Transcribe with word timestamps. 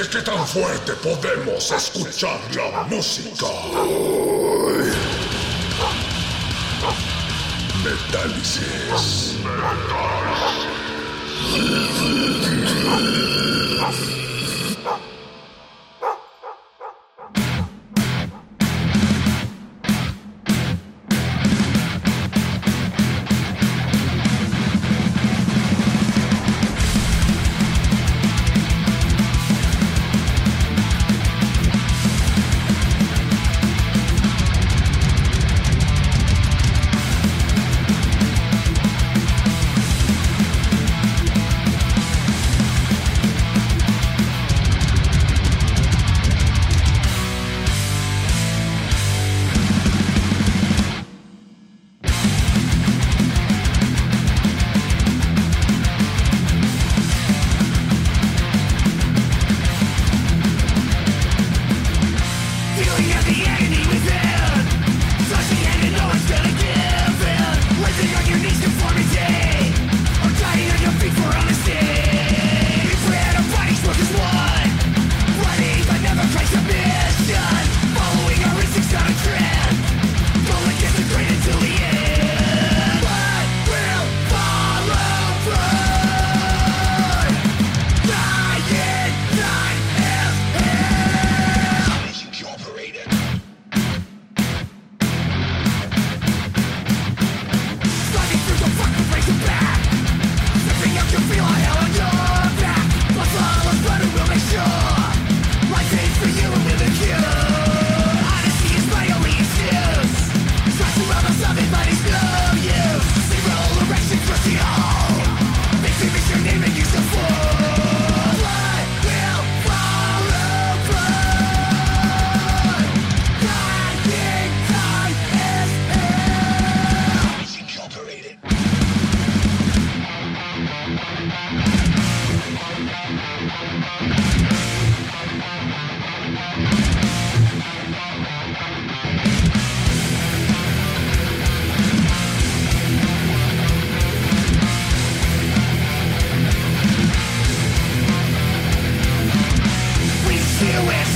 ¿De 0.00 0.08
qué 0.08 0.22
tan 0.22 0.46
fuerte 0.48 0.92
podemos 0.94 1.70
escuchar 1.72 2.40
la 2.54 2.84
música? 2.84 3.44
Metálisis. 7.84 9.36
¿Y 13.92 14.29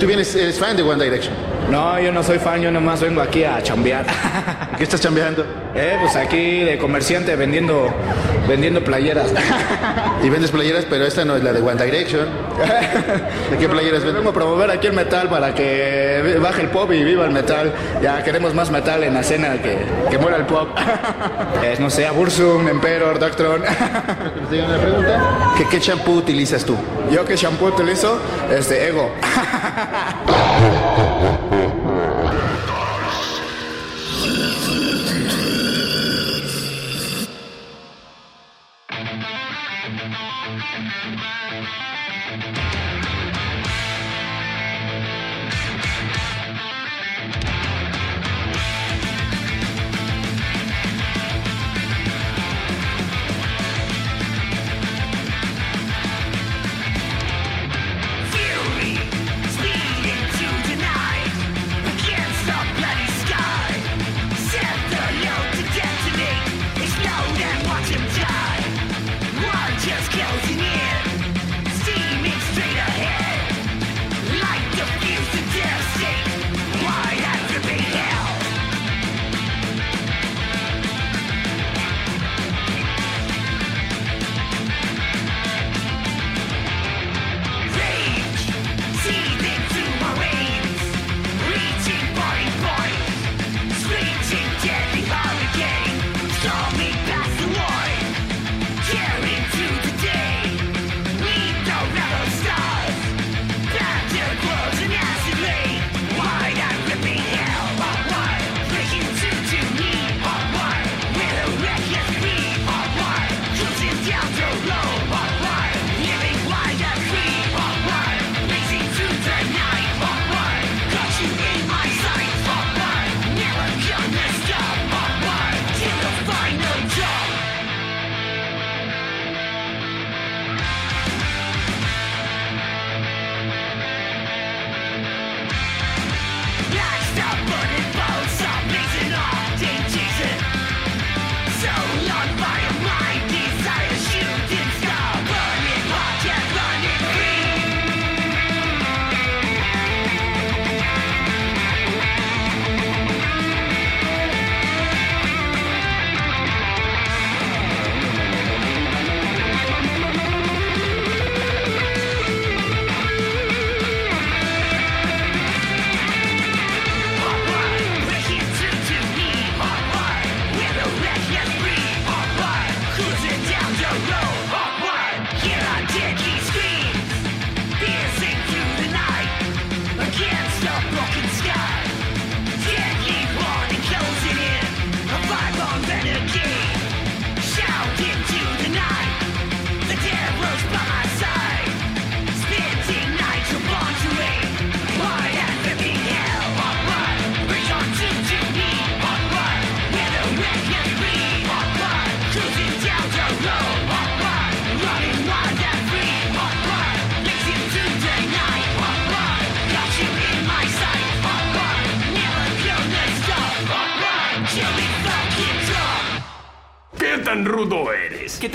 tú 0.00 0.06
vienes, 0.06 0.34
eres 0.34 0.58
fan 0.58 0.76
de 0.76 0.82
One 0.82 1.04
Direction? 1.04 1.34
No, 1.70 2.00
yo 2.00 2.10
no 2.10 2.22
soy 2.22 2.38
fan, 2.38 2.62
yo 2.62 2.70
nomás 2.70 3.00
vengo 3.02 3.20
aquí 3.20 3.44
a 3.44 3.62
chambear. 3.62 4.06
¿Qué 4.76 4.84
estás 4.84 5.00
chambeando? 5.00 5.46
Eh, 5.72 5.98
pues 6.00 6.16
aquí 6.16 6.64
de 6.64 6.78
comerciante 6.78 7.36
vendiendo, 7.36 7.94
vendiendo 8.50 8.82
playeras. 8.82 9.30
Y 10.22 10.28
vendes 10.28 10.50
playeras, 10.50 10.84
pero 10.84 11.06
esta 11.06 11.24
no 11.24 11.34
es 11.34 11.42
la 11.42 11.50
de 11.50 11.62
One 11.62 11.82
Direction. 11.82 12.28
¿De 13.50 13.56
qué 13.56 13.70
playeras 13.70 14.00
vendes? 14.00 14.16
Vengo 14.16 14.28
a 14.28 14.32
promover 14.34 14.70
aquí 14.70 14.86
el 14.86 14.92
metal 14.92 15.30
para 15.30 15.54
que 15.54 16.38
baje 16.42 16.60
el 16.60 16.68
pop 16.68 16.92
y 16.92 17.02
viva 17.02 17.24
el 17.24 17.30
metal. 17.30 17.72
Ya 18.02 18.22
queremos 18.22 18.52
más 18.52 18.70
metal 18.70 19.02
en 19.02 19.14
la 19.14 19.20
escena 19.20 19.54
que, 19.62 19.78
que 20.10 20.18
muera 20.18 20.36
el 20.36 20.44
pop. 20.44 20.68
Es, 21.64 21.80
no 21.80 21.88
sé, 21.88 22.08
Bursum, 22.10 22.68
Emperor, 22.68 23.18
Doctron. 23.18 23.62
¿Qué, 25.56 25.64
qué 25.70 25.80
champú 25.80 26.16
utilizas 26.16 26.64
tú? 26.64 26.76
Yo 27.10 27.24
qué 27.24 27.36
shampoo 27.36 27.68
utilizo, 27.68 28.18
este, 28.50 28.88
Ego. 28.88 29.10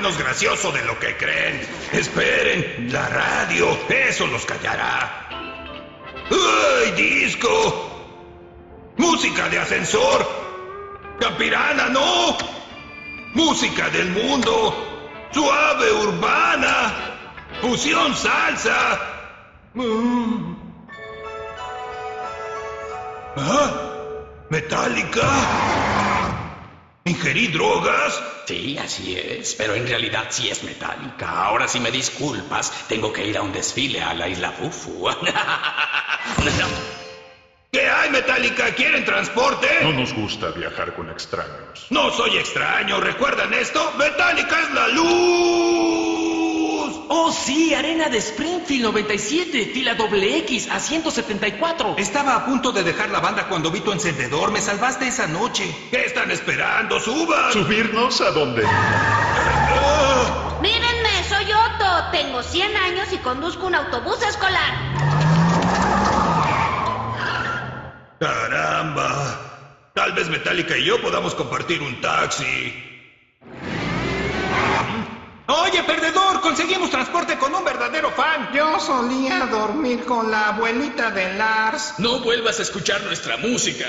Menos 0.00 0.16
gracioso 0.16 0.72
de 0.72 0.82
lo 0.86 0.98
que 0.98 1.14
creen. 1.18 1.60
Esperen, 1.92 2.90
la 2.90 3.06
radio, 3.08 3.78
eso 3.90 4.26
los 4.28 4.46
callará. 4.46 5.28
¡Ay, 6.30 6.92
disco! 6.92 8.94
¡Música 8.96 9.50
de 9.50 9.58
ascensor! 9.58 10.26
¡Campirana, 11.20 11.90
no! 11.90 12.38
¡Música 13.34 13.90
del 13.90 14.08
mundo! 14.12 15.10
¡Suave 15.32 15.92
urbana! 15.92 16.94
¡Fusión 17.60 18.16
salsa! 18.16 18.98
Mm. 19.74 20.54
¿Ah? 23.36 23.70
¿Metálica? 24.48 26.09
¿Ingerí 27.10 27.48
drogas? 27.48 28.22
Sí, 28.46 28.78
así 28.78 29.16
es, 29.18 29.56
pero 29.56 29.74
en 29.74 29.84
realidad 29.84 30.26
sí 30.30 30.48
es 30.48 30.62
metálica. 30.62 31.44
Ahora 31.44 31.66
si 31.66 31.80
me 31.80 31.90
disculpas, 31.90 32.86
tengo 32.86 33.12
que 33.12 33.26
ir 33.26 33.36
a 33.36 33.42
un 33.42 33.52
desfile 33.52 34.00
a 34.00 34.14
la 34.14 34.28
isla 34.28 34.52
Fufu. 34.52 35.08
¿Qué 37.72 37.88
hay, 37.88 38.10
Metallica? 38.10 38.72
¿Quieren 38.76 39.04
transporte? 39.04 39.66
No 39.82 39.92
nos 39.92 40.14
gusta 40.14 40.52
viajar 40.52 40.94
con 40.94 41.10
extraños. 41.10 41.88
No 41.90 42.12
soy 42.12 42.38
extraño, 42.38 43.00
¿recuerdan 43.00 43.52
esto? 43.54 43.92
Metallica 43.98 44.60
es 44.60 44.70
la 44.70 44.86
luz. 44.88 46.19
Oh, 47.12 47.32
sí, 47.32 47.74
Arena 47.74 48.08
de 48.08 48.18
Springfield 48.18 48.84
97, 48.84 49.72
fila 49.74 49.96
doble 49.96 50.38
X 50.38 50.68
a 50.70 50.78
174. 50.78 51.96
Estaba 51.98 52.36
a 52.36 52.46
punto 52.46 52.70
de 52.70 52.84
dejar 52.84 53.10
la 53.10 53.18
banda 53.18 53.48
cuando 53.48 53.68
vi 53.72 53.80
tu 53.80 53.90
encendedor. 53.90 54.52
Me 54.52 54.60
salvaste 54.60 55.08
esa 55.08 55.26
noche. 55.26 55.74
¿Qué 55.90 56.04
están 56.04 56.30
esperando? 56.30 57.00
¡Suban! 57.00 57.52
¿Subirnos 57.52 58.20
a 58.20 58.30
dónde? 58.30 58.62
Mírenme, 60.62 61.24
soy 61.28 61.46
Otto. 61.46 62.10
Tengo 62.12 62.44
100 62.44 62.76
años 62.76 63.12
y 63.12 63.18
conduzco 63.18 63.66
un 63.66 63.74
autobús 63.74 64.22
escolar. 64.22 64.72
¡Caramba! 68.20 69.90
Tal 69.94 70.12
vez 70.12 70.28
Metallica 70.28 70.76
y 70.76 70.84
yo 70.84 71.02
podamos 71.02 71.34
compartir 71.34 71.82
un 71.82 72.00
taxi. 72.00 72.72
Oye, 75.52 75.82
perdedor, 75.82 76.40
conseguimos 76.42 76.90
transporte 76.90 77.36
con 77.36 77.52
un 77.52 77.64
verdadero 77.64 78.12
fan. 78.12 78.50
Yo 78.54 78.78
solía 78.78 79.46
dormir 79.46 80.04
con 80.04 80.30
la 80.30 80.50
abuelita 80.50 81.10
de 81.10 81.34
Lars. 81.34 81.94
No 81.98 82.20
vuelvas 82.20 82.60
a 82.60 82.62
escuchar 82.62 83.02
nuestra 83.02 83.36
música. 83.36 83.88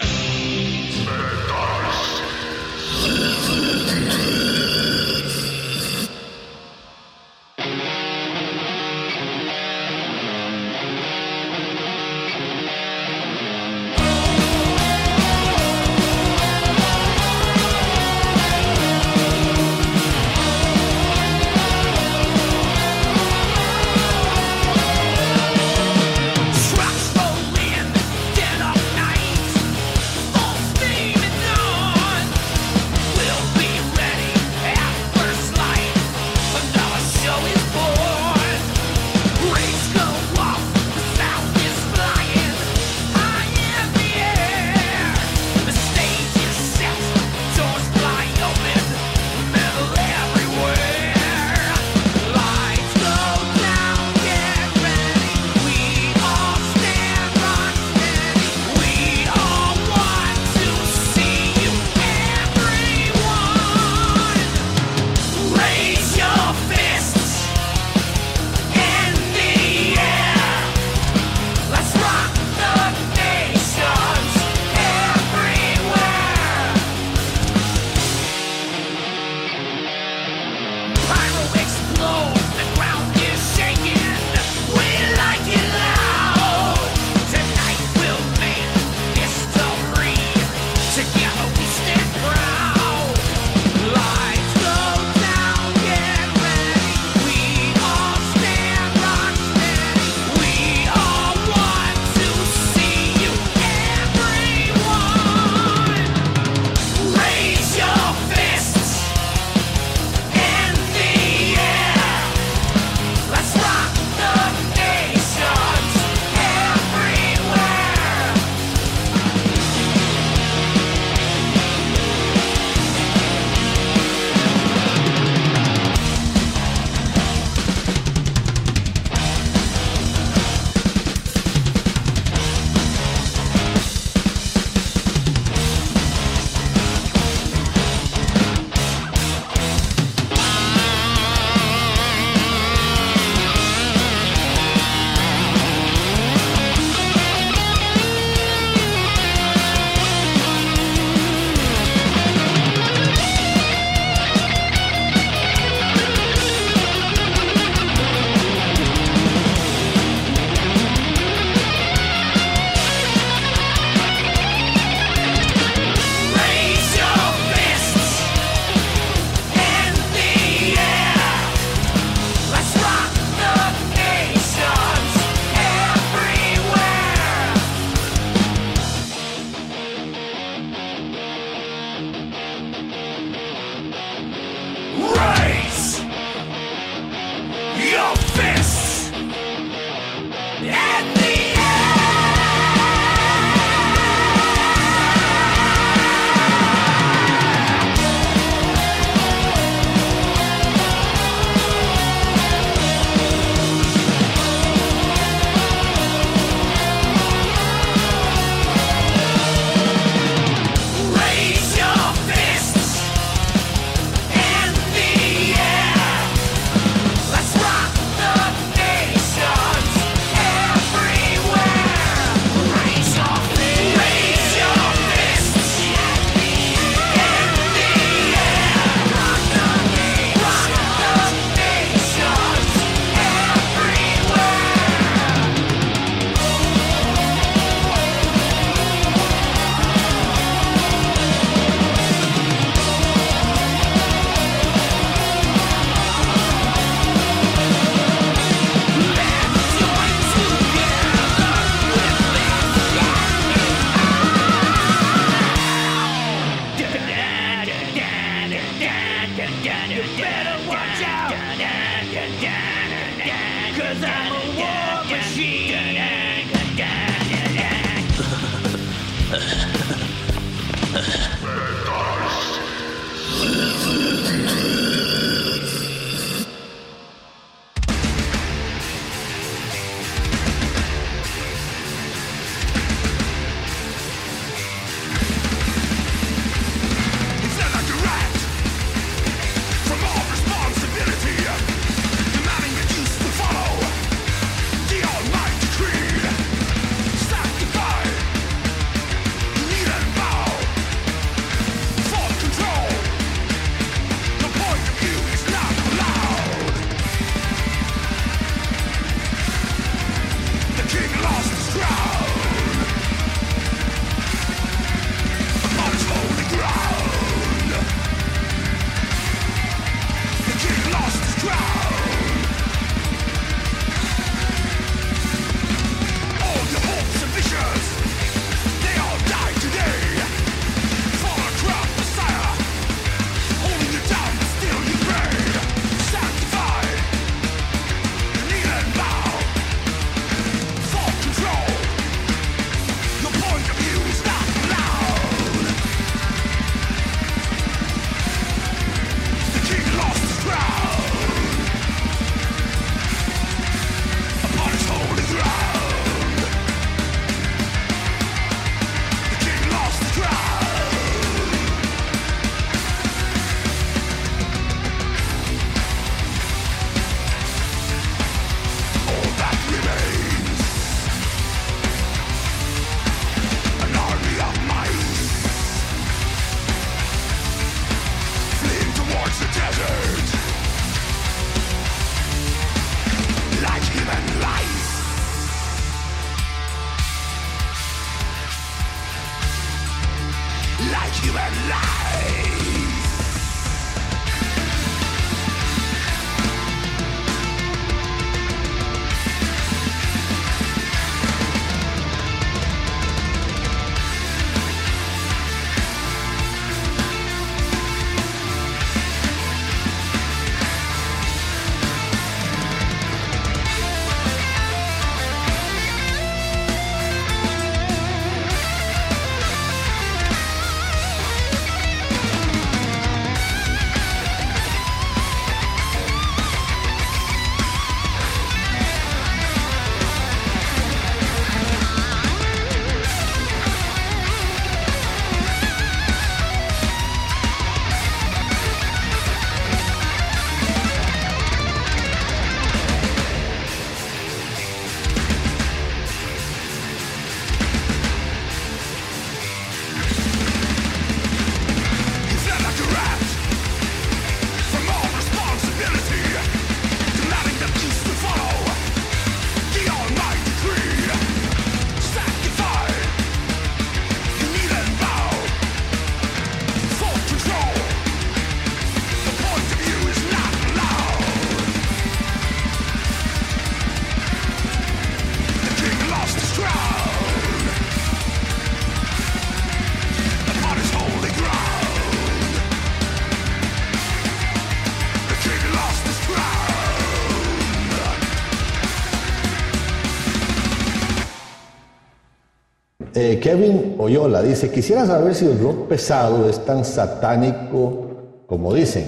Kevin 493.41 493.95
Oyola 493.97 494.41
dice, 494.41 494.69
quisiera 494.71 495.05
saber 495.05 495.35
si 495.35 495.45
el 495.45 495.59
rock 495.59 495.87
pesado 495.89 496.47
es 496.49 496.63
tan 496.63 496.85
satánico 496.85 498.07
como 498.47 498.73
dicen. 498.73 499.05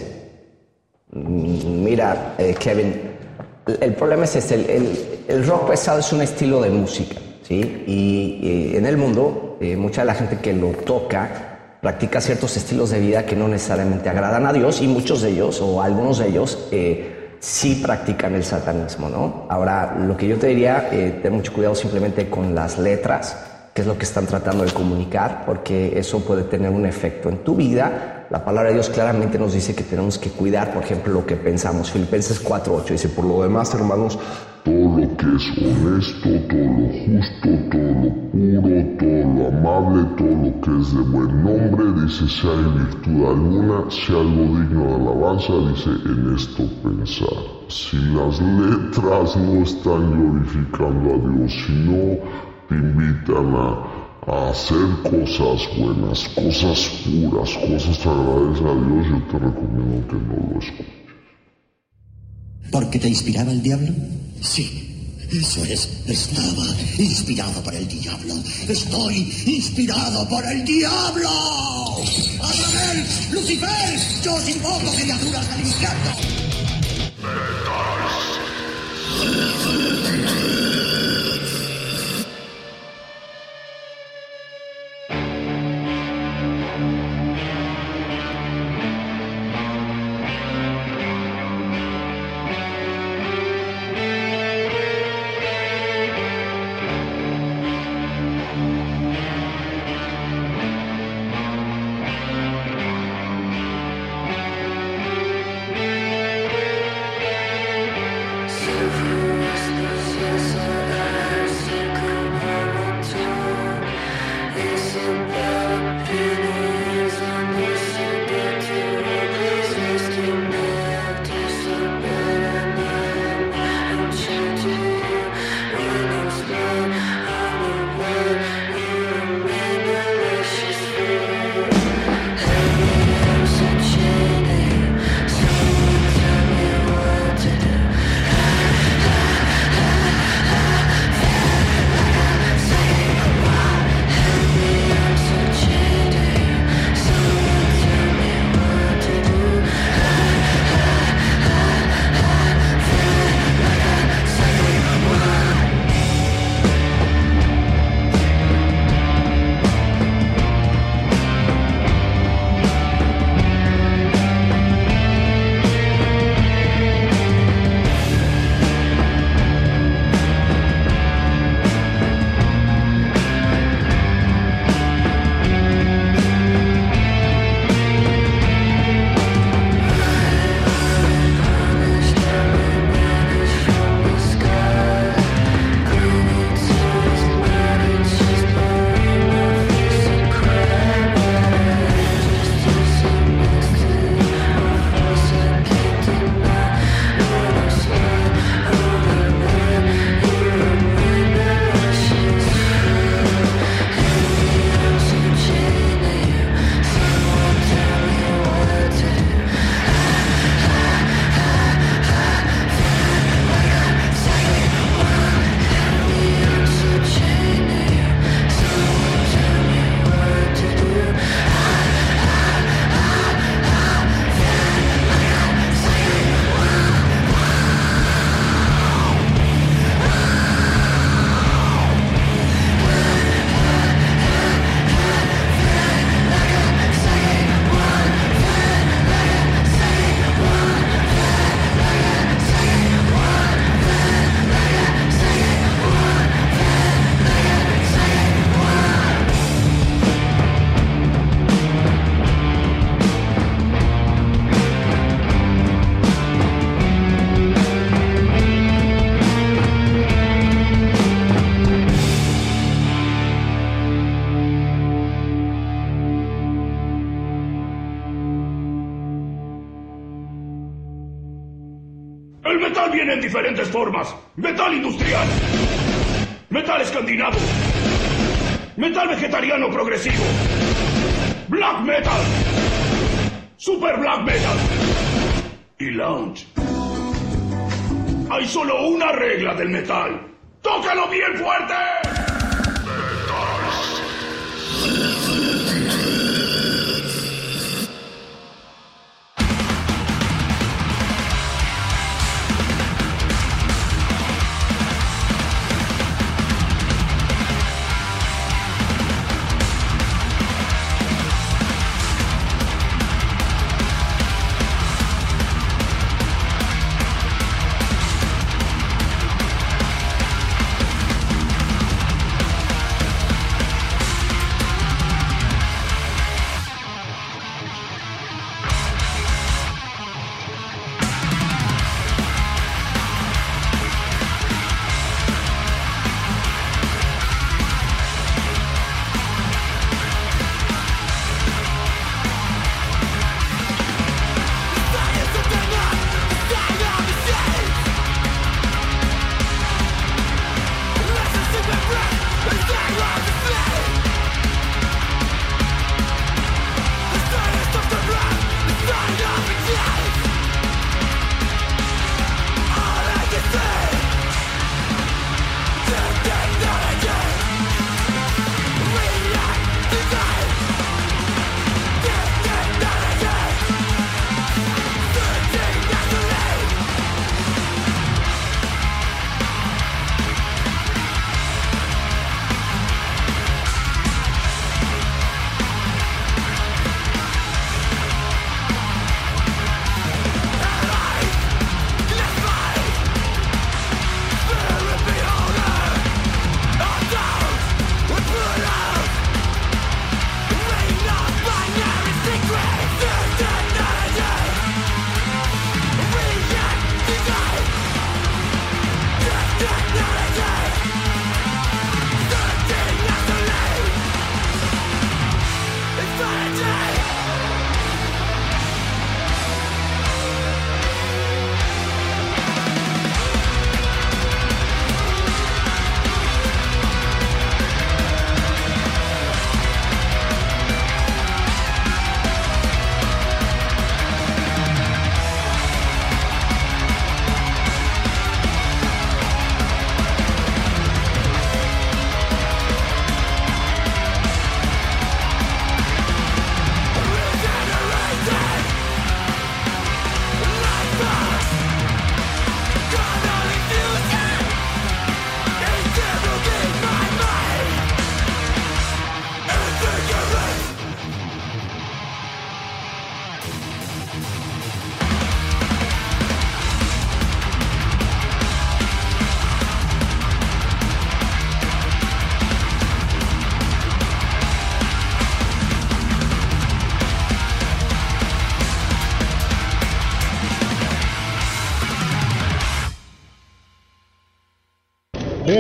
Mm, 1.12 1.84
Mira, 1.84 2.36
eh, 2.38 2.56
Kevin, 2.60 2.94
el- 3.80 3.94
problema 3.94 4.24
es 4.26 4.36
este, 4.36 4.56
el, 5.28 5.46
rock 5.48 5.70
pesado 5.70 6.00
es 6.00 6.12
un 6.12 6.22
estilo 6.22 6.62
de 6.62 6.70
música, 6.70 7.16
¿sí? 7.44 7.84
Y, 7.88 8.72
y 8.74 8.76
en 8.78 8.86
el 8.86 8.98
mundo, 8.98 9.58
eh, 9.62 9.76
mucha 9.78 10.02
de 10.02 10.08
la 10.08 10.16
gente 10.16 10.38
que 10.40 10.54
lo 10.54 10.70
toca 10.72 11.78
practica 11.82 12.20
ciertos 12.22 12.56
estilos 12.58 12.90
de 12.92 13.00
vida 13.00 13.26
que 13.26 13.36
no 13.36 13.48
necesariamente 13.48 14.10
agradan 14.10 14.46
a 14.46 14.54
Dios 14.54 14.82
y 14.82 14.88
muchos 14.88 15.22
de 15.22 15.32
ellos, 15.32 15.62
o 15.62 15.82
algunos 15.82 16.18
de 16.20 16.30
ellos, 16.30 16.68
eh, 16.72 17.36
sí 17.40 17.82
practican 17.84 18.34
el 18.36 18.44
satanismo, 18.46 19.10
¿no? 19.10 19.46
Ahora, 19.50 19.96
lo 20.00 20.16
que 20.16 20.28
yo 20.30 20.38
te 20.38 20.48
diría, 20.48 20.88
eh, 20.92 21.20
ten 21.22 21.34
mucho 21.34 21.52
cuidado 21.54 21.76
simplemente 21.76 22.30
con 22.30 22.56
las 22.56 22.80
letras, 22.80 23.36
qué 23.74 23.82
es 23.82 23.88
lo 23.88 23.98
que 23.98 24.04
están 24.04 24.28
tratando 24.28 24.64
de 24.64 24.72
comunicar, 24.72 25.44
porque 25.46 25.98
eso 25.98 26.20
puede 26.20 26.44
tener 26.44 26.70
un 26.70 26.86
efecto 26.86 27.30
en 27.30 27.44
tu 27.44 27.56
vida. 27.56 28.28
La 28.30 28.46
palabra 28.46 28.70
de 28.70 28.76
Dios 28.76 28.90
claramente 28.90 29.40
nos 29.40 29.54
dice 29.54 29.76
que 29.76 29.84
tenemos 29.84 30.18
que 30.20 30.30
cuidar, 30.30 30.74
por 30.74 30.84
ejemplo, 30.84 31.14
lo 31.14 31.26
que 31.26 31.36
pensamos. 31.36 31.92
Filipenses 31.92 32.44
4.8 32.44 32.86
dice, 32.90 33.10
por 33.10 33.26
lo 33.26 33.42
demás, 33.42 33.74
hermanos, 33.74 34.20
Todo 34.64 34.74
lo 34.74 35.18
que 35.18 35.26
es 35.26 35.46
honesto, 35.58 36.30
todo 36.48 36.64
lo 36.64 36.88
justo, 37.04 37.50
todo 37.70 37.94
lo 38.00 38.10
puro, 38.32 38.80
todo 38.98 39.24
lo 39.36 39.48
amable, 39.50 40.08
todo 40.18 40.30
lo 40.30 40.62
que 40.62 40.82
es 40.82 40.96
de 40.96 41.02
buen 41.12 41.44
nombre, 41.44 42.02
dice, 42.02 42.26
si 42.30 42.48
hay 42.48 42.64
virtud 42.78 43.26
alguna, 43.28 43.92
si 43.92 44.14
algo 44.14 44.44
digno 44.60 44.84
de 44.86 44.96
alabanza, 44.96 45.54
dice, 45.68 45.90
en 46.06 46.34
esto 46.34 46.64
pensar. 46.82 47.44
Si 47.68 47.98
las 47.98 48.40
letras 48.40 49.36
no 49.36 49.64
están 49.64 50.12
glorificando 50.12 51.10
a 51.14 51.18
Dios, 51.18 51.54
si 51.66 51.74
no 51.74 52.53
te 52.70 52.76
invitan 52.76 53.56
a, 53.56 54.32
a 54.32 54.50
hacer 54.50 54.88
cosas 55.04 55.70
buenas, 55.78 56.28
cosas 56.30 56.90
puras, 57.04 57.58
cosas 57.58 58.06
agradables 58.06 58.60
a 58.62 58.74
Dios, 58.74 59.08
yo 59.10 59.22
te 59.32 59.40
recomiendo 59.40 60.08
que 60.08 60.16
no 60.16 60.54
lo 60.54 60.60
escuches. 60.60 61.04
¿Porque 62.72 62.98
te 62.98 63.10
inspiraba 63.10 63.52
el 63.52 63.62
diablo? 63.62 63.94
Sí, 64.42 64.94
eso 65.32 65.64
es. 65.66 66.04
Estaba 66.08 66.66
inspirado 66.98 67.62
por 67.64 67.74
el 67.76 67.88
diablo. 67.88 68.34
Estoy 68.68 69.32
inspirado 69.46 70.28
por 70.28 70.44
el 70.46 70.66
diablo. 70.66 71.30
¡Azrael! 72.42 73.06
¡Lucifer! 73.32 74.00
¡Yo 74.24 74.36
os 74.36 74.50
invoco 74.50 74.92
criaturas 74.96 75.50
del 75.56 75.68
infierno! 75.68 76.34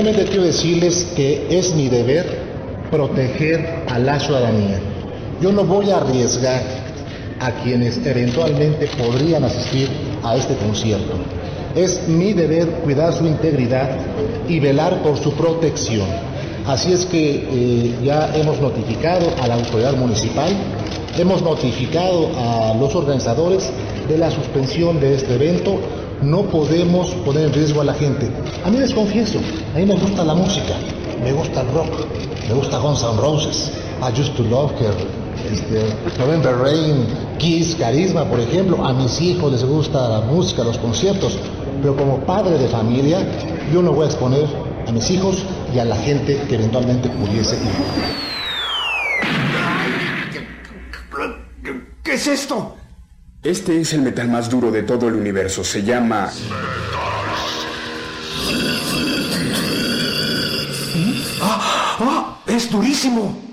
Brevemente 0.03 0.31
quiero 0.31 0.43
decirles 0.43 1.07
que 1.15 1.47
es 1.49 1.73
mi 1.75 1.87
deber 1.87 2.25
proteger 2.91 3.85
a 3.87 3.97
la 3.99 4.19
ciudadanía. 4.19 4.77
Yo 5.41 5.53
no 5.53 5.63
voy 5.63 5.91
a 5.91 5.97
arriesgar 5.99 6.61
a 7.39 7.51
quienes 7.63 8.05
eventualmente 8.05 8.89
podrían 8.97 9.45
asistir 9.45 9.87
a 10.21 10.35
este 10.35 10.55
concierto. 10.55 11.13
Es 11.73 12.05
mi 12.09 12.33
deber 12.33 12.67
cuidar 12.83 13.13
su 13.13 13.25
integridad 13.25 13.91
y 14.49 14.59
velar 14.59 15.01
por 15.03 15.17
su 15.17 15.31
protección. 15.35 16.09
Así 16.67 16.91
es 16.91 17.05
que 17.05 17.35
eh, 17.35 17.95
ya 18.03 18.35
hemos 18.35 18.59
notificado 18.59 19.27
a 19.41 19.47
la 19.47 19.53
autoridad 19.53 19.95
municipal, 19.95 20.51
hemos 21.17 21.41
notificado 21.41 22.29
a 22.37 22.75
los 22.77 22.93
organizadores 22.93 23.69
de 24.09 24.17
la 24.17 24.29
suspensión 24.31 24.99
de 24.99 25.15
este 25.15 25.35
evento. 25.35 25.79
No 26.21 26.41
podemos 26.41 27.07
poner 27.23 27.45
en 27.45 27.53
riesgo 27.53 27.79
a 27.79 27.85
la 27.85 27.93
gente. 27.93 28.27
A 28.63 28.69
mí 28.69 28.77
les 28.77 28.93
confieso, 28.93 29.39
a 29.75 29.77
mí 29.77 29.85
me 29.85 29.95
gusta 29.95 30.23
la 30.23 30.33
música, 30.33 30.75
me 31.21 31.33
gusta 31.33 31.61
el 31.61 31.67
rock, 31.73 32.07
me 32.47 32.53
gusta 32.53 32.77
Guns 32.77 33.03
N' 33.03 33.17
Roses, 33.17 33.71
I 34.01 34.17
Used 34.17 34.35
to 34.35 34.43
Love 34.43 34.71
Her, 34.79 34.95
este, 35.51 35.93
November 36.17 36.55
Rain, 36.55 37.05
Kiss, 37.39 37.75
Carisma, 37.75 38.23
por 38.23 38.39
ejemplo. 38.39 38.85
A 38.85 38.93
mis 38.93 39.19
hijos 39.19 39.51
les 39.51 39.65
gusta 39.65 40.07
la 40.07 40.21
música, 40.21 40.63
los 40.63 40.77
conciertos, 40.77 41.37
pero 41.81 41.97
como 41.97 42.19
padre 42.19 42.57
de 42.57 42.69
familia, 42.69 43.19
yo 43.73 43.81
no 43.81 43.91
voy 43.91 44.05
a 44.05 44.07
exponer 44.07 44.47
a 44.87 44.91
mis 44.93 45.11
hijos 45.11 45.43
y 45.75 45.79
a 45.79 45.85
la 45.85 45.97
gente 45.97 46.41
que 46.47 46.55
eventualmente 46.55 47.09
pudiese 47.09 47.57
ir. 47.57 47.71
¿Qué 52.01 52.13
es 52.13 52.27
esto? 52.27 52.77
Este 53.43 53.81
es 53.81 53.91
el 53.93 54.03
metal 54.03 54.29
más 54.29 54.49
duro 54.49 54.71
de 54.71 54.83
todo 54.83 55.09
el 55.09 55.15
universo. 55.15 55.65
Se 55.65 55.83
llama... 55.83 56.31
¡Es 62.53 62.69
durísimo! 62.69 63.52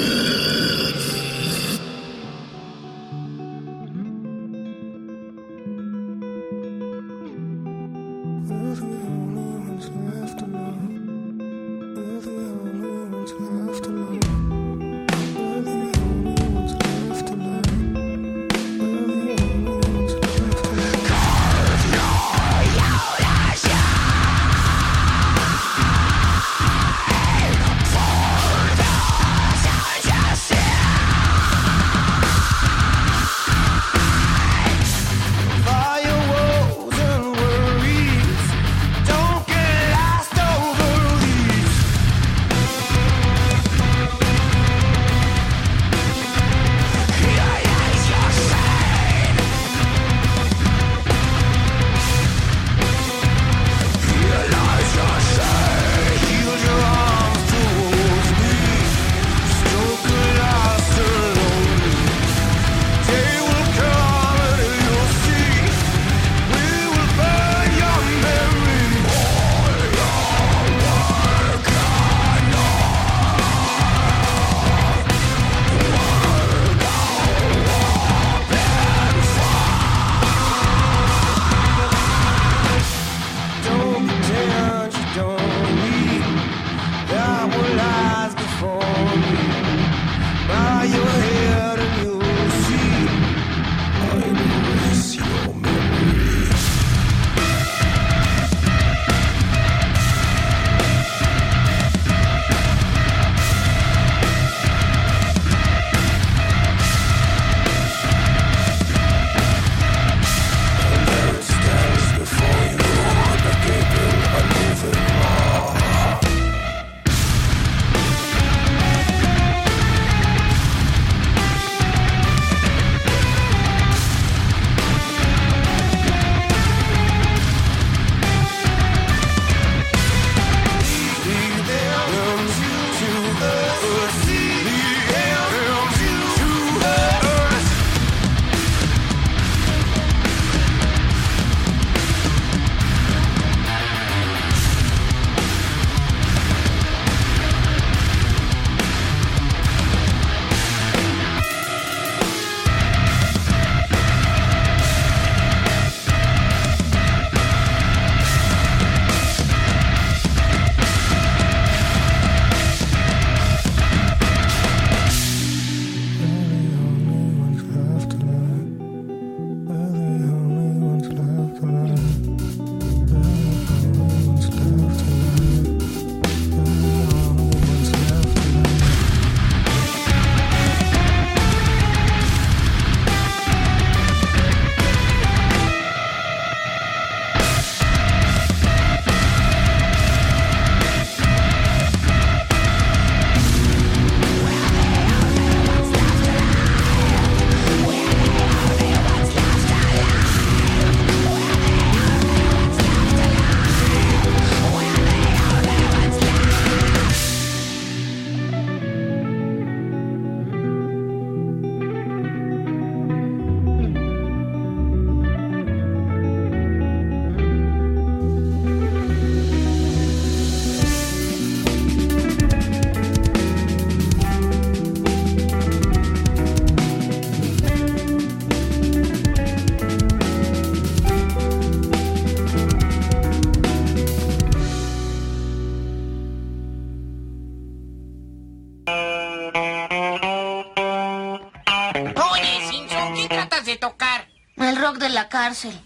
Cárcel. 245.31 245.80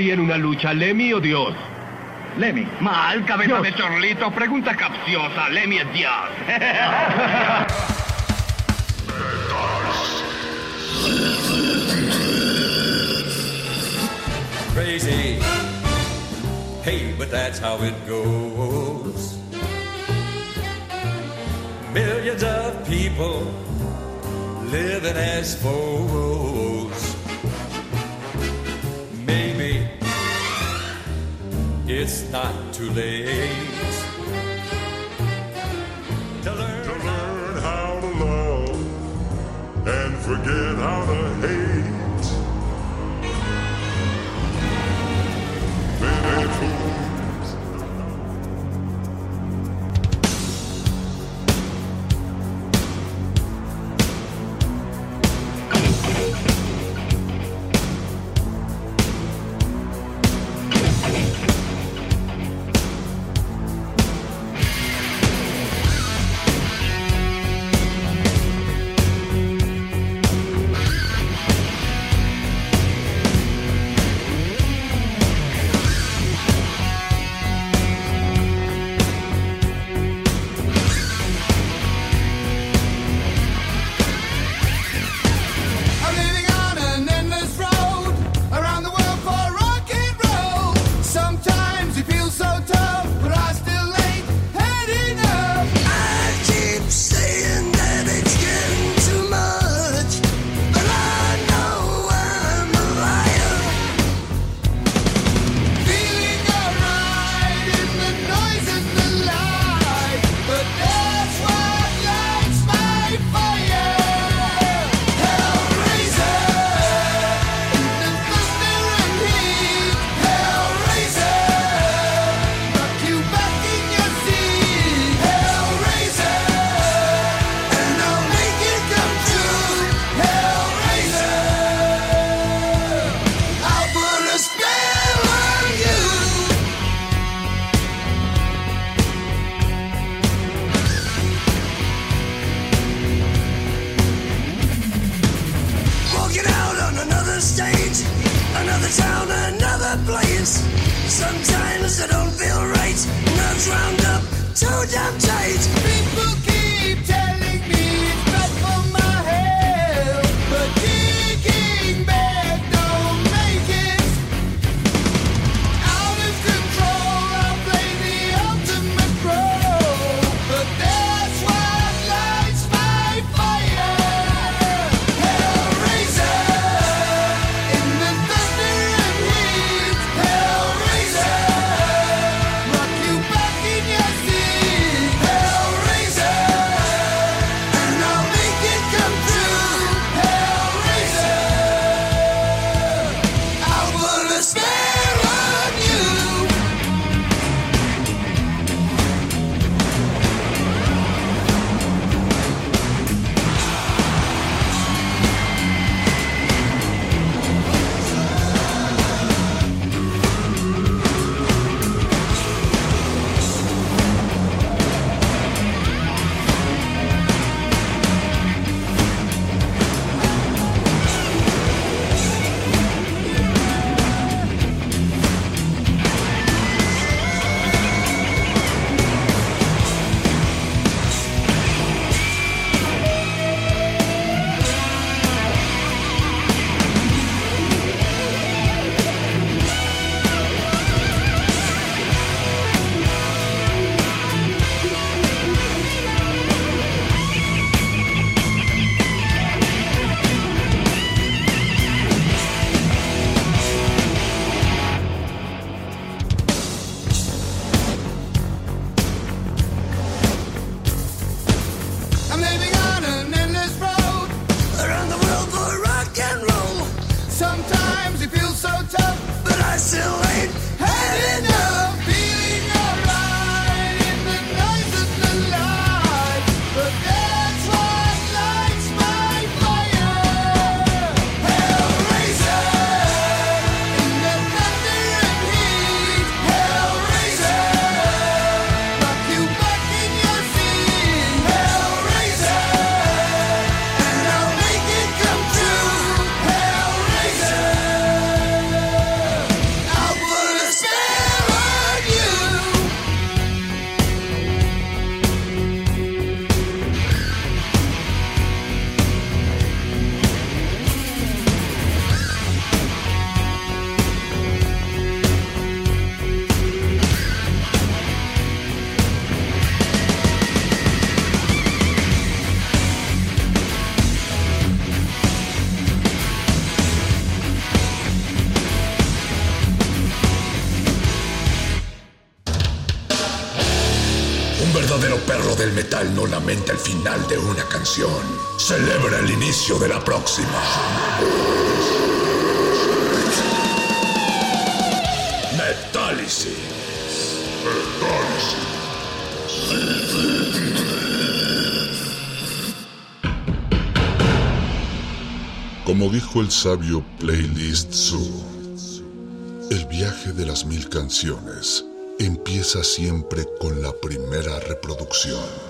ganaría 0.00 0.14
en 0.14 0.20
una 0.20 0.38
lucha, 0.38 0.72
Lemmy 0.72 1.12
o 1.12 1.20
Dios? 1.20 1.54
Lemmy. 2.38 2.66
Mal, 2.80 3.24
cabeza 3.26 3.60
Dios. 3.60 3.62
de 3.62 3.74
chorlito. 3.74 4.30
Pregunta 4.30 4.74
capciosa. 4.74 5.48
Lemmy 5.50 5.78
es 5.78 5.92
Dios. 5.92 6.12
Crazy. 14.74 15.38
Hey, 16.82 17.14
but 17.18 17.30
that's 17.30 17.58
how 17.58 17.76
it 17.82 17.94
goes. 18.06 19.36
Millions 21.92 22.42
of 22.42 22.86
people 22.88 23.42
living 24.70 25.16
as 25.16 25.60
foes. 25.60 26.69
it's 32.10 32.28
not 32.32 32.74
too 32.74 32.90
late 32.90 33.52
to 36.42 36.52
learn, 36.52 36.84
to 36.84 36.92
learn 37.06 37.56
how 37.62 38.00
to 38.00 38.24
love 38.24 39.86
and 39.86 40.16
forget 40.18 40.74
how 40.78 41.06
to 41.06 41.46
hate. 41.46 41.59
De 337.30 337.38
una 337.38 337.62
canción. 337.68 338.10
Celebra 338.56 339.20
el 339.20 339.30
inicio 339.30 339.78
de 339.78 339.88
la 339.88 340.02
próxima. 340.02 340.48
Metálisis. 345.56 346.58
Como 355.86 356.10
dijo 356.10 356.40
el 356.40 356.50
sabio 356.50 357.04
Playlist 357.20 357.92
Zoo, 357.92 358.44
el 359.70 359.86
viaje 359.86 360.32
de 360.32 360.46
las 360.46 360.64
mil 360.64 360.88
canciones 360.88 361.84
empieza 362.18 362.82
siempre 362.82 363.46
con 363.60 363.80
la 363.80 363.92
primera 363.92 364.58
reproducción. 364.58 365.69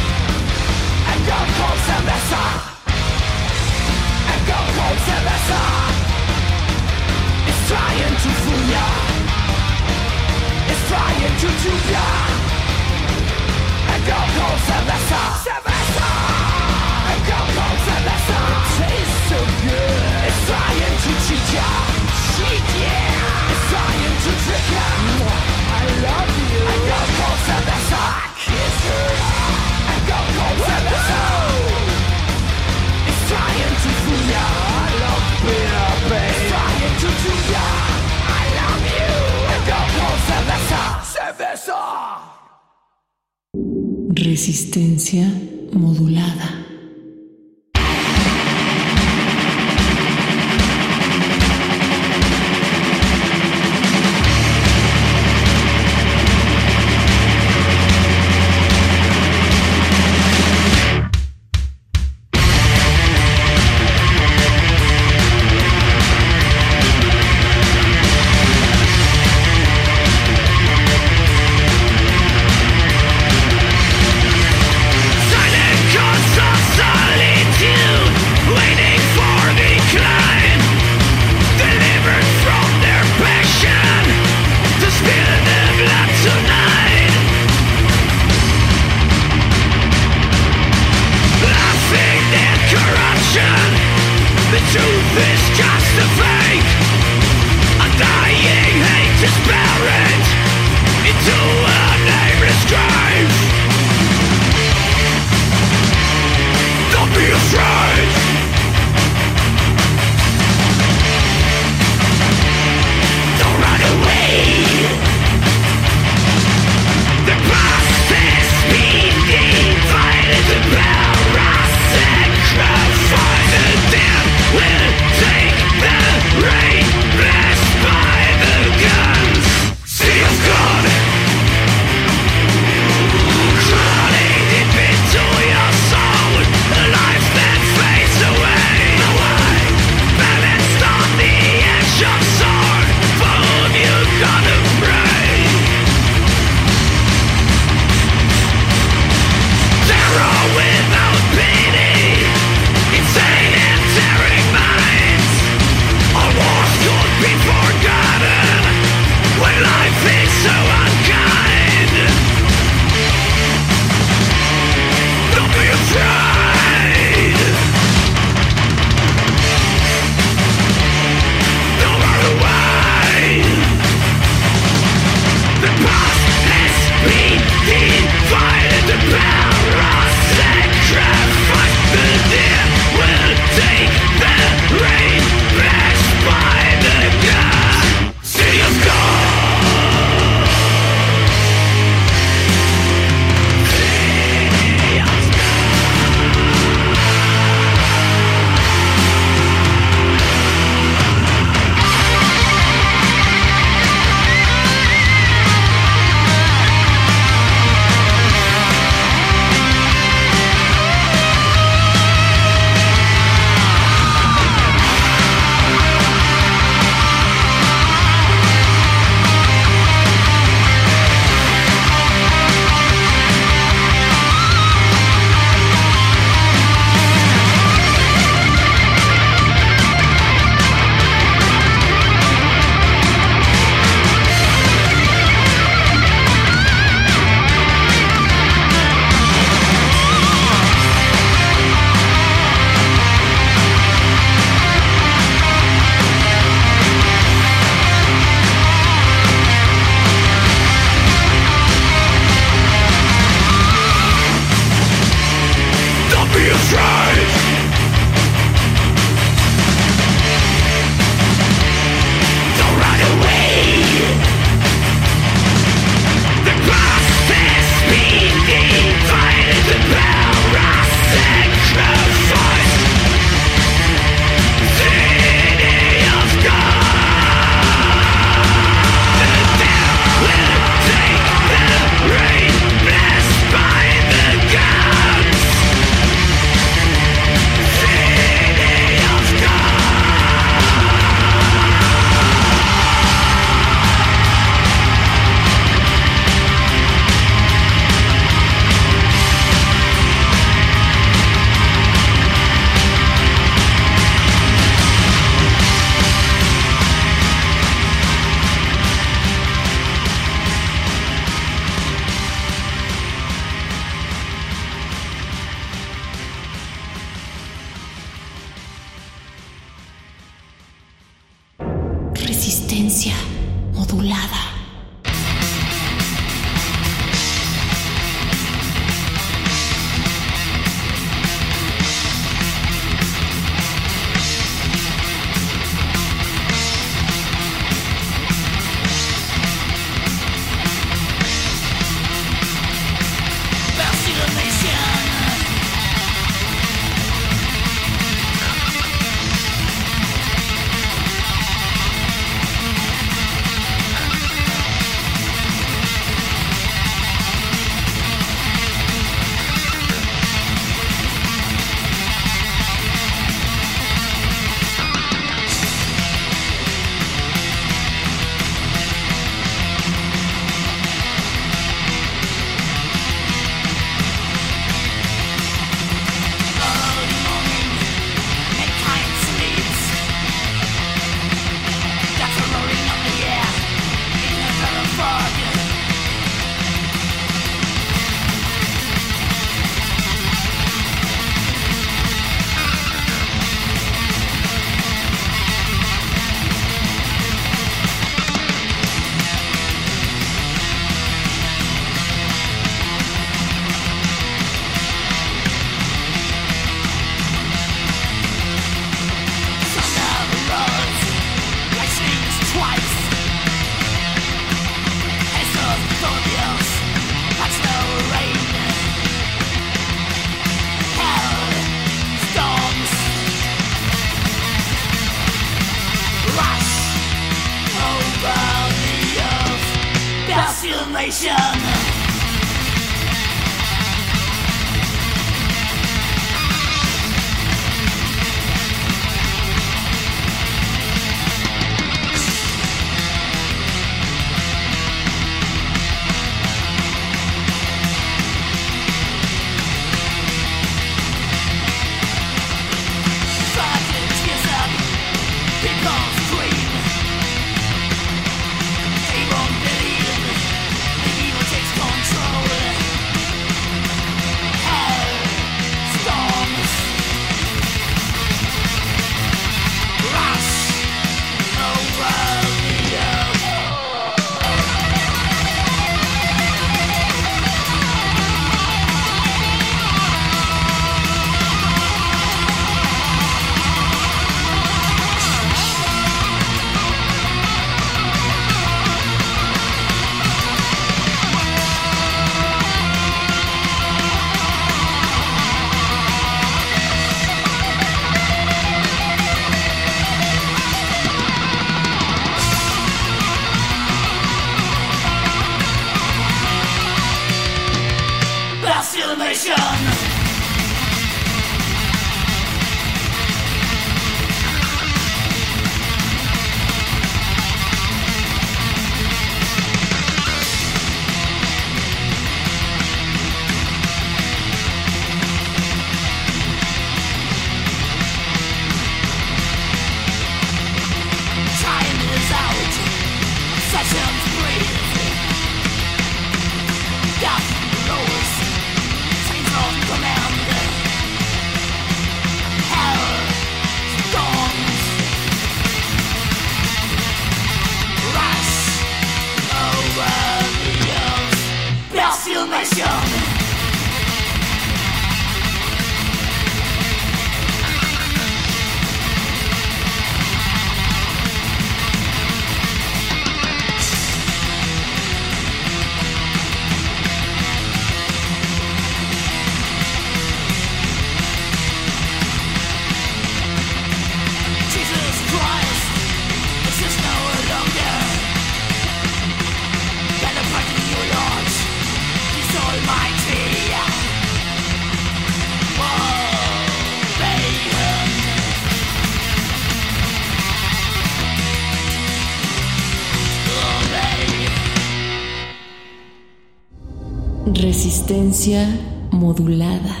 Modulada. 599.11 600.00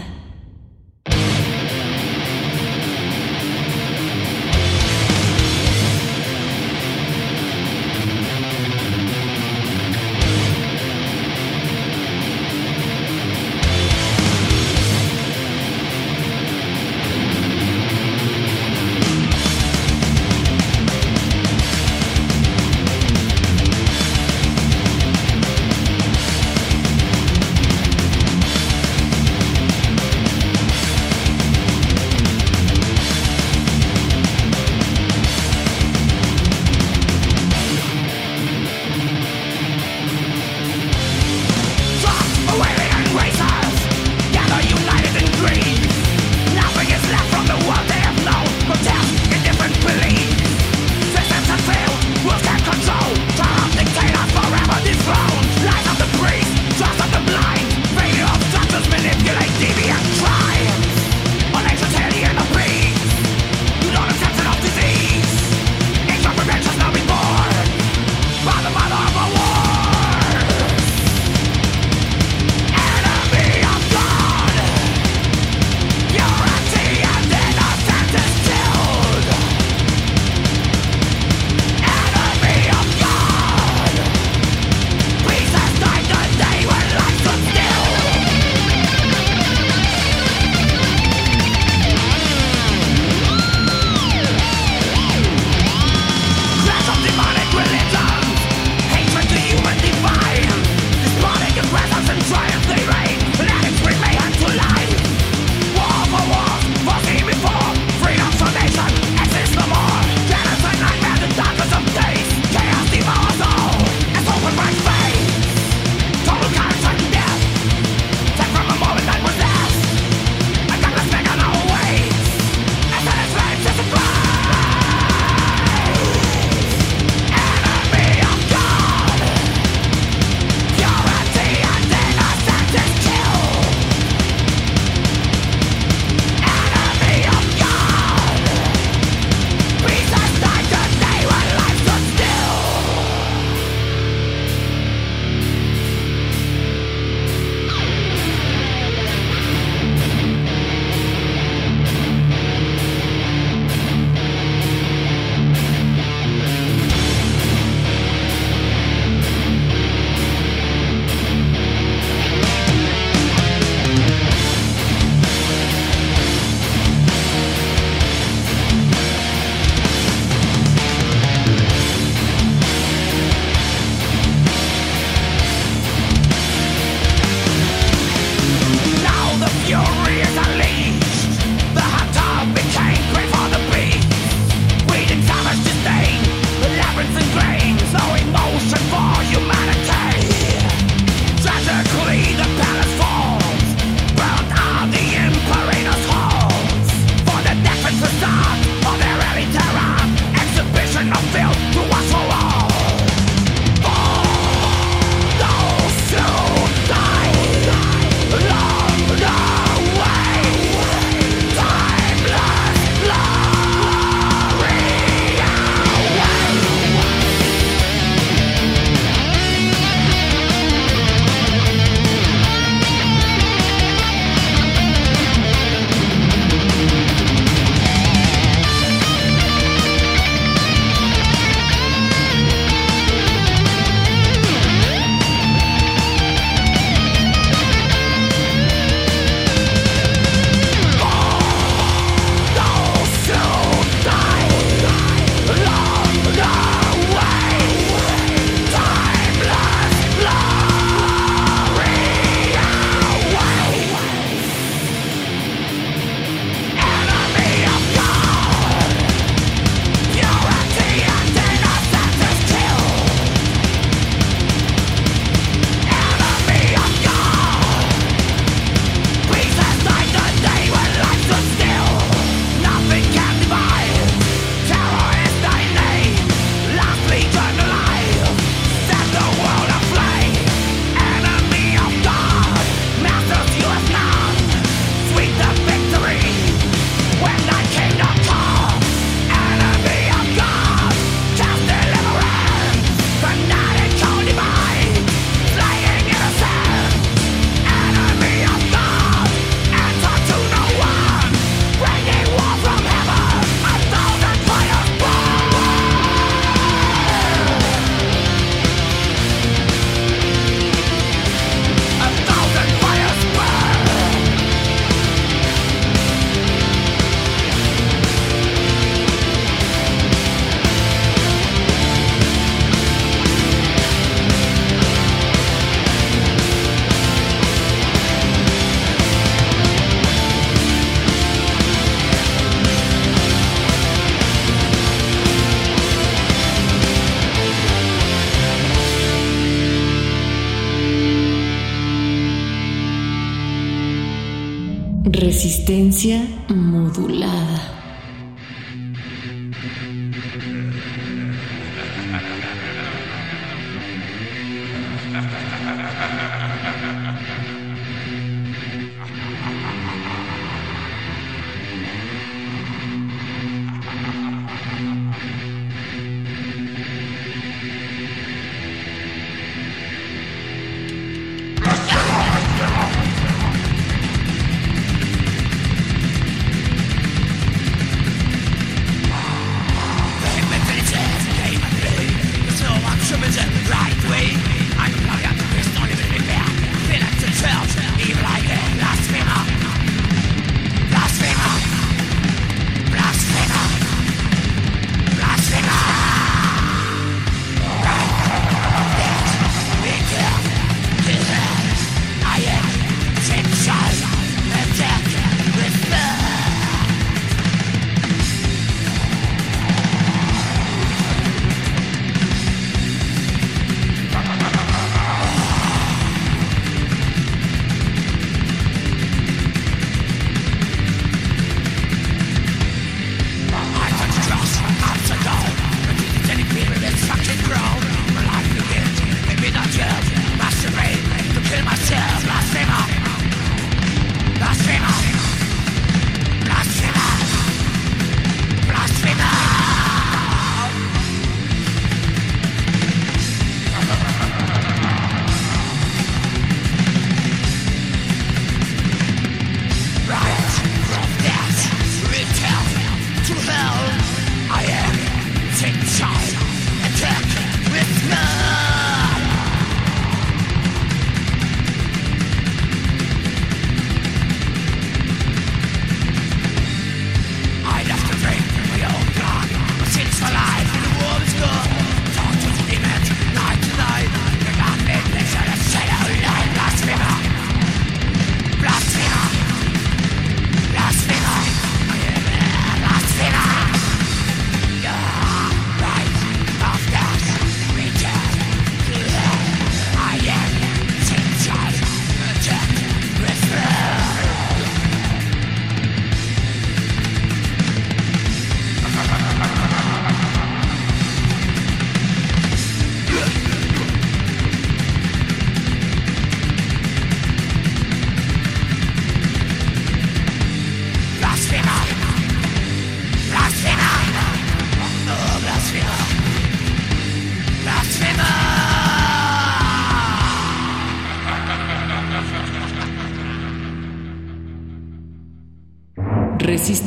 Resistencia 345.71 346.27
modulada. 346.49 347.70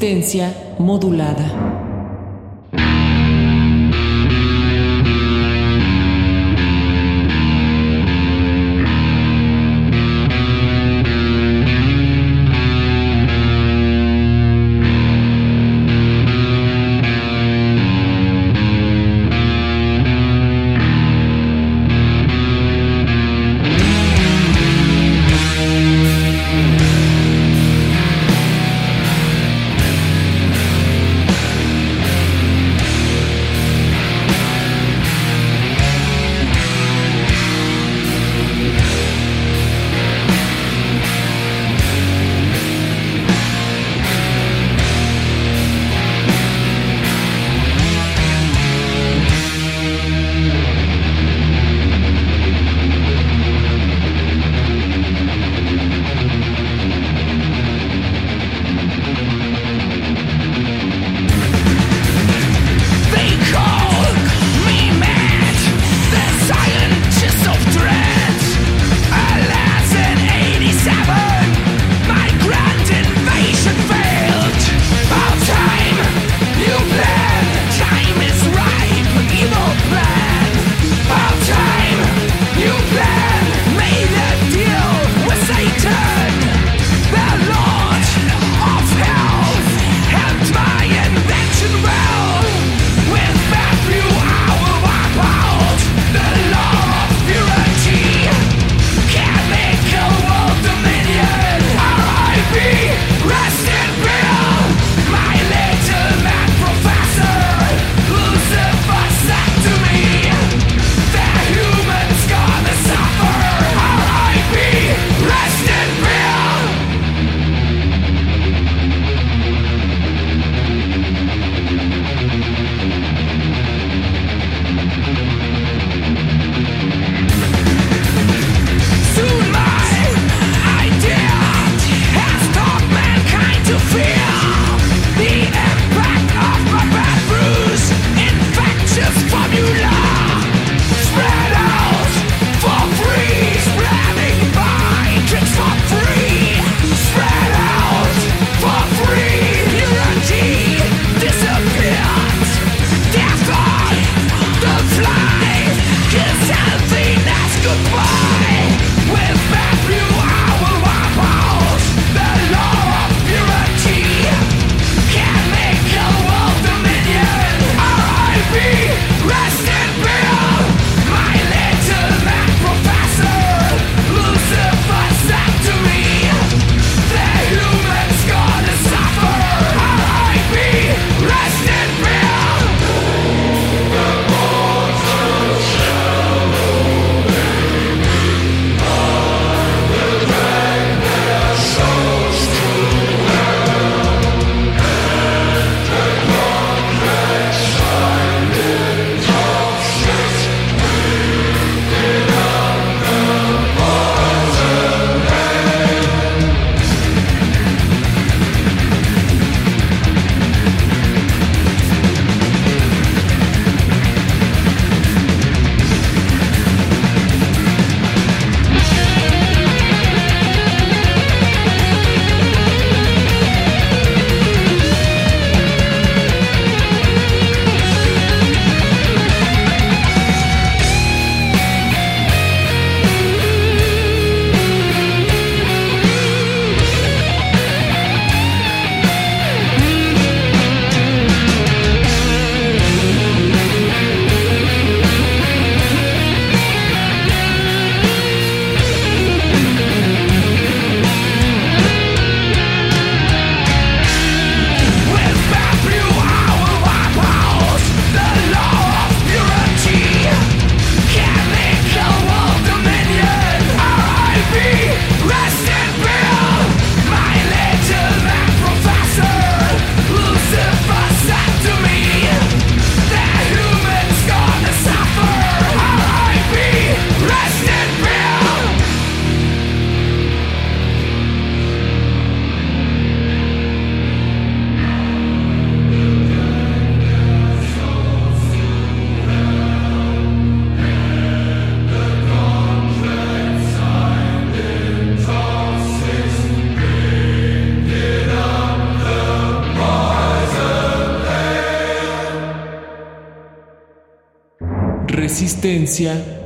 Resistencia 0.04 0.52
modulada. 0.78 1.63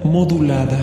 Modulada. 0.05 0.79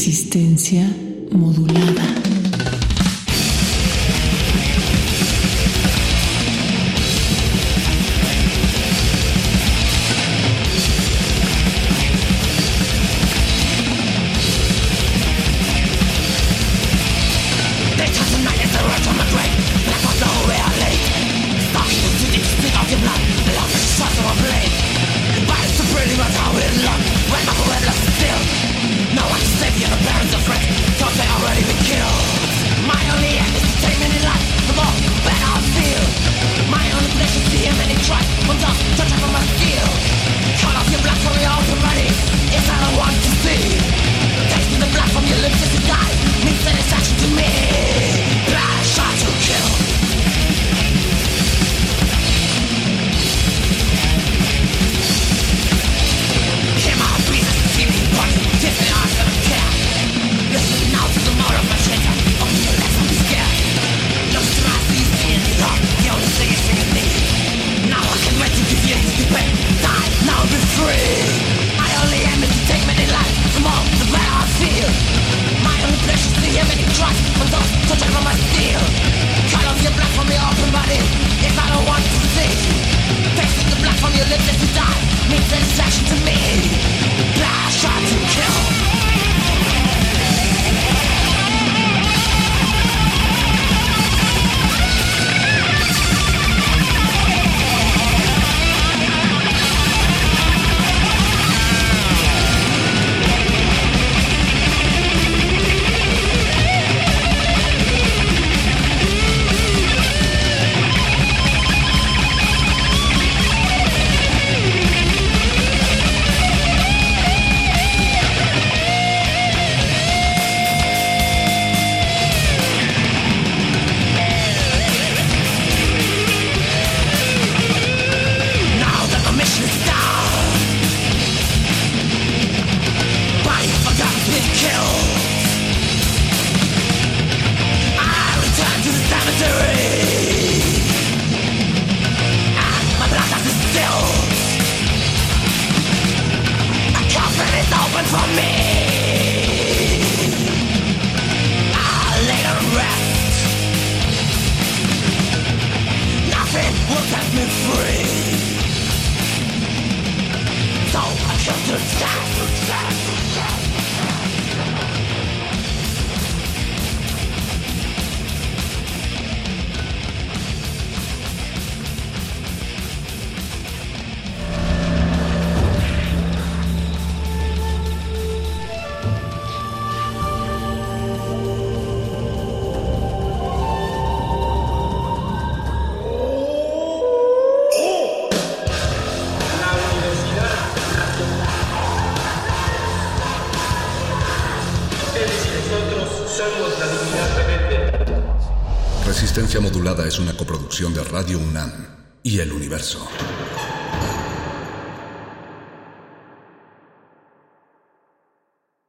Resistencia 0.00 0.80
modulada. 1.30 2.19
Coproducción 200.70 200.94
de 200.94 201.02
Radio 201.02 201.38
UNAM. 201.40 201.79